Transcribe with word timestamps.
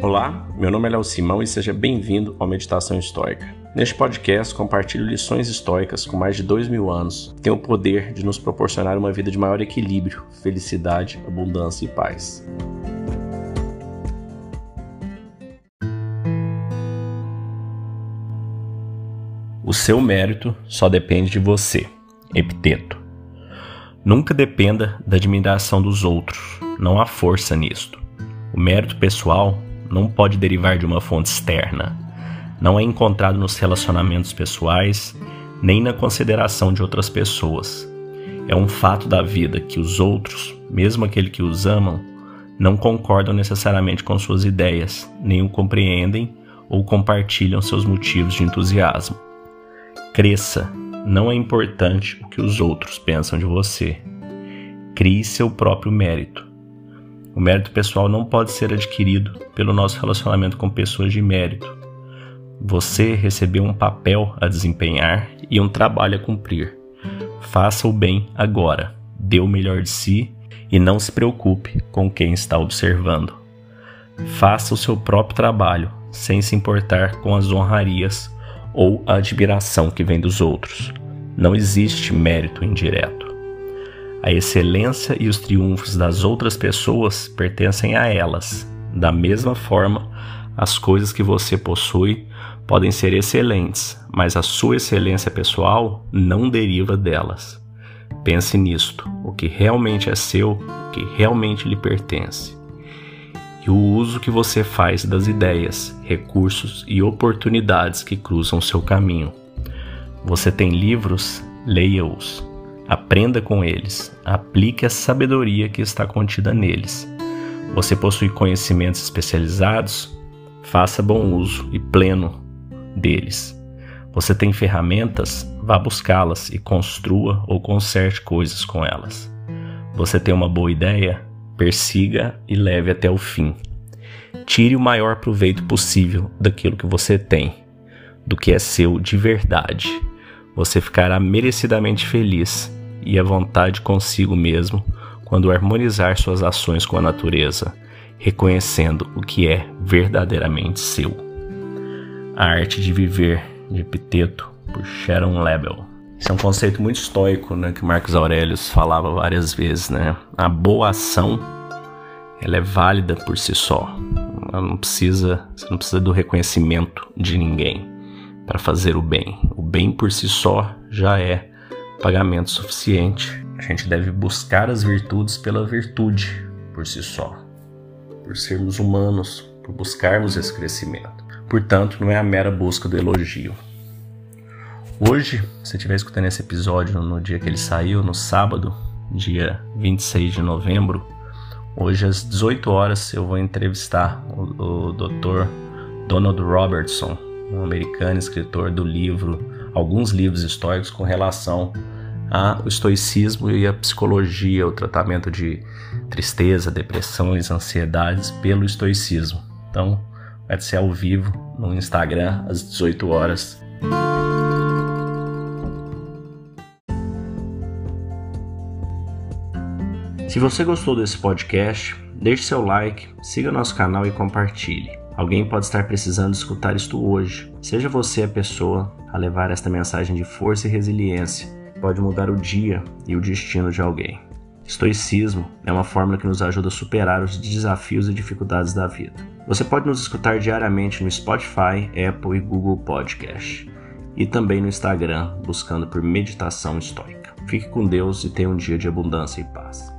Olá, 0.00 0.48
meu 0.56 0.70
nome 0.70 0.86
é 0.86 0.92
Léo 0.92 1.02
Simão 1.02 1.42
e 1.42 1.46
seja 1.46 1.72
bem-vindo 1.72 2.36
ao 2.38 2.46
Meditação 2.46 2.96
Histórica. 2.96 3.52
Neste 3.74 3.96
podcast, 3.96 4.54
compartilho 4.54 5.04
lições 5.04 5.48
históricas 5.48 6.06
com 6.06 6.16
mais 6.16 6.36
de 6.36 6.44
dois 6.44 6.68
mil 6.68 6.88
anos 6.88 7.34
que 7.34 7.42
têm 7.42 7.52
o 7.52 7.58
poder 7.58 8.12
de 8.12 8.24
nos 8.24 8.38
proporcionar 8.38 8.96
uma 8.96 9.12
vida 9.12 9.28
de 9.28 9.36
maior 9.36 9.60
equilíbrio, 9.60 10.22
felicidade, 10.40 11.20
abundância 11.26 11.84
e 11.84 11.88
paz. 11.88 12.48
O 19.64 19.72
seu 19.72 20.00
mérito 20.00 20.54
só 20.68 20.88
depende 20.88 21.28
de 21.28 21.40
você. 21.40 21.88
Epiteto. 22.32 22.96
Nunca 24.04 24.32
dependa 24.32 25.02
da 25.04 25.16
admiração 25.16 25.82
dos 25.82 26.04
outros, 26.04 26.60
não 26.78 27.00
há 27.00 27.04
força 27.04 27.56
nisto. 27.56 28.00
O 28.54 28.60
mérito 28.60 28.96
pessoal 28.96 29.58
não 29.90 30.08
pode 30.08 30.36
derivar 30.36 30.78
de 30.78 30.86
uma 30.86 31.00
fonte 31.00 31.26
externa. 31.26 31.96
Não 32.60 32.78
é 32.78 32.82
encontrado 32.82 33.38
nos 33.38 33.56
relacionamentos 33.58 34.32
pessoais, 34.32 35.16
nem 35.62 35.82
na 35.82 35.92
consideração 35.92 36.72
de 36.72 36.82
outras 36.82 37.08
pessoas. 37.08 37.88
É 38.48 38.56
um 38.56 38.66
fato 38.66 39.08
da 39.08 39.22
vida 39.22 39.60
que 39.60 39.78
os 39.78 40.00
outros, 40.00 40.54
mesmo 40.70 41.04
aqueles 41.04 41.30
que 41.30 41.42
os 41.42 41.66
amam, 41.66 42.00
não 42.58 42.76
concordam 42.76 43.32
necessariamente 43.32 44.02
com 44.02 44.18
suas 44.18 44.44
ideias, 44.44 45.08
nem 45.22 45.42
o 45.42 45.48
compreendem 45.48 46.34
ou 46.68 46.84
compartilham 46.84 47.62
seus 47.62 47.84
motivos 47.84 48.34
de 48.34 48.42
entusiasmo. 48.42 49.16
Cresça, 50.12 50.70
não 51.06 51.30
é 51.30 51.34
importante 51.34 52.20
o 52.24 52.28
que 52.28 52.40
os 52.40 52.60
outros 52.60 52.98
pensam 52.98 53.38
de 53.38 53.44
você. 53.44 53.98
Crie 54.94 55.22
seu 55.22 55.48
próprio 55.50 55.92
mérito. 55.92 56.47
O 57.38 57.40
mérito 57.40 57.70
pessoal 57.70 58.08
não 58.08 58.24
pode 58.24 58.50
ser 58.50 58.72
adquirido 58.72 59.30
pelo 59.54 59.72
nosso 59.72 60.00
relacionamento 60.00 60.56
com 60.56 60.68
pessoas 60.68 61.12
de 61.12 61.22
mérito. 61.22 61.72
Você 62.60 63.14
recebeu 63.14 63.62
um 63.62 63.72
papel 63.72 64.34
a 64.40 64.48
desempenhar 64.48 65.28
e 65.48 65.60
um 65.60 65.68
trabalho 65.68 66.16
a 66.16 66.18
cumprir. 66.18 66.76
Faça 67.40 67.86
o 67.86 67.92
bem 67.92 68.26
agora, 68.34 68.96
dê 69.16 69.38
o 69.38 69.46
melhor 69.46 69.82
de 69.82 69.88
si 69.88 70.34
e 70.68 70.80
não 70.80 70.98
se 70.98 71.12
preocupe 71.12 71.80
com 71.92 72.10
quem 72.10 72.32
está 72.32 72.58
observando. 72.58 73.32
Faça 74.40 74.74
o 74.74 74.76
seu 74.76 74.96
próprio 74.96 75.36
trabalho, 75.36 75.92
sem 76.10 76.42
se 76.42 76.56
importar 76.56 77.20
com 77.20 77.36
as 77.36 77.52
honrarias 77.52 78.34
ou 78.74 79.04
a 79.06 79.14
admiração 79.14 79.92
que 79.92 80.02
vem 80.02 80.18
dos 80.18 80.40
outros. 80.40 80.92
Não 81.36 81.54
existe 81.54 82.12
mérito 82.12 82.64
indireto. 82.64 83.17
A 84.28 84.30
excelência 84.30 85.16
e 85.18 85.26
os 85.26 85.38
triunfos 85.38 85.96
das 85.96 86.22
outras 86.22 86.54
pessoas 86.54 87.26
pertencem 87.28 87.96
a 87.96 88.08
elas. 88.08 88.70
Da 88.94 89.10
mesma 89.10 89.54
forma, 89.54 90.10
as 90.54 90.76
coisas 90.78 91.14
que 91.14 91.22
você 91.22 91.56
possui 91.56 92.26
podem 92.66 92.92
ser 92.92 93.14
excelentes, 93.14 93.98
mas 94.14 94.36
a 94.36 94.42
sua 94.42 94.76
excelência 94.76 95.30
pessoal 95.30 96.06
não 96.12 96.50
deriva 96.50 96.94
delas. 96.94 97.58
Pense 98.22 98.58
nisto: 98.58 99.08
o 99.24 99.32
que 99.32 99.48
realmente 99.48 100.10
é 100.10 100.14
seu, 100.14 100.50
o 100.50 100.90
que 100.90 101.02
realmente 101.16 101.66
lhe 101.66 101.76
pertence. 101.76 102.54
E 103.66 103.70
o 103.70 103.74
uso 103.74 104.20
que 104.20 104.30
você 104.30 104.62
faz 104.62 105.06
das 105.06 105.26
ideias, 105.26 105.98
recursos 106.02 106.84
e 106.86 107.02
oportunidades 107.02 108.02
que 108.02 108.14
cruzam 108.14 108.60
seu 108.60 108.82
caminho. 108.82 109.32
Você 110.22 110.52
tem 110.52 110.68
livros? 110.68 111.42
Leia-os. 111.64 112.46
Aprenda 112.88 113.42
com 113.42 113.62
eles, 113.62 114.18
aplique 114.24 114.86
a 114.86 114.88
sabedoria 114.88 115.68
que 115.68 115.82
está 115.82 116.06
contida 116.06 116.54
neles. 116.54 117.06
Você 117.74 117.94
possui 117.94 118.30
conhecimentos 118.30 119.02
especializados? 119.02 120.18
Faça 120.62 121.02
bom 121.02 121.34
uso 121.34 121.68
e 121.70 121.78
pleno 121.78 122.42
deles. 122.96 123.54
Você 124.14 124.34
tem 124.34 124.54
ferramentas? 124.54 125.46
Vá 125.62 125.78
buscá-las 125.78 126.48
e 126.48 126.58
construa 126.58 127.44
ou 127.46 127.60
conserte 127.60 128.22
coisas 128.22 128.64
com 128.64 128.82
elas. 128.82 129.30
Você 129.94 130.18
tem 130.18 130.32
uma 130.32 130.48
boa 130.48 130.72
ideia? 130.72 131.20
Persiga 131.58 132.40
e 132.48 132.54
leve 132.54 132.90
até 132.90 133.10
o 133.10 133.18
fim. 133.18 133.54
Tire 134.46 134.74
o 134.74 134.80
maior 134.80 135.16
proveito 135.16 135.62
possível 135.64 136.30
daquilo 136.40 136.74
que 136.74 136.86
você 136.86 137.18
tem, 137.18 137.54
do 138.26 138.34
que 138.34 138.50
é 138.50 138.58
seu 138.58 138.98
de 138.98 139.18
verdade. 139.18 139.88
Você 140.56 140.80
ficará 140.80 141.20
merecidamente 141.20 142.06
feliz 142.06 142.77
e 143.08 143.18
à 143.18 143.22
vontade 143.22 143.80
consigo 143.80 144.36
mesmo 144.36 144.84
quando 145.24 145.50
harmonizar 145.50 146.18
suas 146.18 146.42
ações 146.42 146.84
com 146.84 146.98
a 146.98 147.00
natureza, 147.00 147.74
reconhecendo 148.18 149.10
o 149.16 149.22
que 149.22 149.48
é 149.48 149.66
verdadeiramente 149.80 150.78
seu. 150.78 151.16
A 152.36 152.44
Arte 152.44 152.82
de 152.82 152.92
Viver, 152.92 153.42
de 153.70 153.80
Epiteto, 153.80 154.50
por 154.72 154.84
Sharon 154.84 155.42
Lebel. 155.42 155.86
Esse 156.20 156.30
é 156.30 156.34
um 156.34 156.38
conceito 156.38 156.82
muito 156.82 156.96
estoico, 156.96 157.56
né, 157.56 157.72
que 157.72 157.84
Marcos 157.84 158.14
Aurelius 158.14 158.68
falava 158.68 159.10
várias 159.10 159.54
vezes, 159.54 159.88
né? 159.88 160.14
A 160.36 160.48
boa 160.48 160.90
ação, 160.90 161.40
ela 162.42 162.58
é 162.58 162.60
válida 162.60 163.14
por 163.14 163.38
si 163.38 163.54
só. 163.54 163.88
Ela 164.52 164.60
não 164.60 164.76
precisa, 164.76 165.48
você 165.56 165.66
não 165.70 165.78
precisa 165.78 166.00
do 166.00 166.12
reconhecimento 166.12 167.06
de 167.16 167.38
ninguém 167.38 167.88
para 168.46 168.58
fazer 168.58 168.96
o 168.96 169.02
bem. 169.02 169.38
O 169.56 169.62
bem 169.62 169.92
por 169.92 170.12
si 170.12 170.28
só 170.28 170.74
já 170.90 171.18
é 171.18 171.47
pagamento 172.00 172.50
suficiente. 172.50 173.44
A 173.58 173.62
gente 173.62 173.88
deve 173.88 174.10
buscar 174.10 174.70
as 174.70 174.82
virtudes 174.82 175.36
pela 175.36 175.66
virtude 175.66 176.48
por 176.72 176.86
si 176.86 177.02
só, 177.02 177.36
por 178.24 178.36
sermos 178.36 178.78
humanos, 178.78 179.40
por 179.64 179.72
buscarmos 179.74 180.36
esse 180.36 180.54
crescimento. 180.54 181.24
Portanto, 181.48 181.98
não 182.00 182.10
é 182.10 182.16
a 182.16 182.22
mera 182.22 182.50
busca 182.50 182.88
do 182.88 182.96
elogio. 182.96 183.54
Hoje, 185.00 185.42
se 185.62 185.76
estiver 185.76 185.94
escutando 185.94 186.26
esse 186.26 186.42
episódio 186.42 187.00
no 187.00 187.20
dia 187.20 187.38
que 187.38 187.48
ele 187.48 187.56
saiu, 187.56 188.02
no 188.02 188.14
sábado, 188.14 188.74
dia 189.10 189.60
26 189.76 190.34
de 190.34 190.42
novembro, 190.42 191.06
hoje 191.76 192.06
às 192.06 192.28
18 192.28 192.70
horas 192.70 193.12
eu 193.12 193.26
vou 193.26 193.38
entrevistar 193.38 194.24
o, 194.28 194.88
o 194.88 194.92
Dr. 194.92 195.46
Donald 196.06 196.40
Robertson, 196.40 197.16
um 197.50 197.64
americano 197.64 198.18
escritor 198.18 198.70
do 198.70 198.84
livro 198.84 199.57
alguns 199.74 200.10
livros 200.10 200.42
históricos 200.42 200.90
com 200.90 201.02
relação 201.02 201.72
ao 202.30 202.66
estoicismo 202.68 203.50
e 203.50 203.66
a 203.66 203.72
psicologia, 203.72 204.66
o 204.66 204.72
tratamento 204.72 205.30
de 205.30 205.62
tristeza, 206.10 206.70
depressões, 206.70 207.50
ansiedades 207.50 208.30
pelo 208.30 208.64
estoicismo. 208.64 209.40
Então, 209.70 210.00
vai 210.46 210.60
ser 210.60 210.76
ao 210.76 210.92
vivo 210.92 211.32
no 211.58 211.74
Instagram 211.74 212.44
às 212.48 212.62
18 212.62 213.08
horas. 213.08 213.60
Se 220.28 220.38
você 220.38 220.62
gostou 220.62 220.94
desse 220.94 221.16
podcast, 221.16 221.96
deixe 222.14 222.42
seu 222.42 222.62
like, 222.62 223.08
siga 223.22 223.50
nosso 223.50 223.74
canal 223.74 224.06
e 224.06 224.10
compartilhe. 224.10 224.98
Alguém 225.16 225.48
pode 225.48 225.64
estar 225.64 225.84
precisando 225.88 226.34
escutar 226.34 226.76
isto 226.76 227.02
hoje. 227.04 227.52
Seja 227.60 227.88
você 227.88 228.22
a 228.22 228.28
pessoa 228.28 228.94
a 229.12 229.18
levar 229.18 229.50
esta 229.50 229.70
mensagem 229.70 230.14
de 230.14 230.24
força 230.24 230.66
e 230.66 230.70
resiliência. 230.70 231.48
Pode 231.80 232.00
mudar 232.00 232.30
o 232.30 232.36
dia 232.36 232.82
e 233.06 233.14
o 233.14 233.20
destino 233.20 233.70
de 233.70 233.80
alguém. 233.80 234.20
Estoicismo 234.68 235.48
é 235.64 235.72
uma 235.72 235.82
fórmula 235.82 236.18
que 236.18 236.26
nos 236.26 236.42
ajuda 236.42 236.68
a 236.68 236.70
superar 236.70 237.22
os 237.22 237.38
desafios 237.38 238.08
e 238.08 238.12
dificuldades 238.12 238.74
da 238.74 238.86
vida. 238.86 239.14
Você 239.46 239.64
pode 239.64 239.86
nos 239.86 240.00
escutar 240.00 240.38
diariamente 240.38 241.02
no 241.02 241.10
Spotify, 241.10 241.88
Apple 242.06 242.36
e 242.36 242.40
Google 242.40 242.76
Podcast. 242.76 243.70
E 244.14 244.26
também 244.26 244.60
no 244.60 244.68
Instagram, 244.68 245.40
buscando 245.46 245.86
por 245.86 246.02
Meditação 246.02 246.76
Estoica. 246.76 247.34
Fique 247.46 247.68
com 247.70 247.86
Deus 247.86 248.24
e 248.24 248.30
tenha 248.30 248.50
um 248.50 248.56
dia 248.56 248.76
de 248.76 248.86
abundância 248.86 249.40
e 249.40 249.44
paz. 249.44 249.97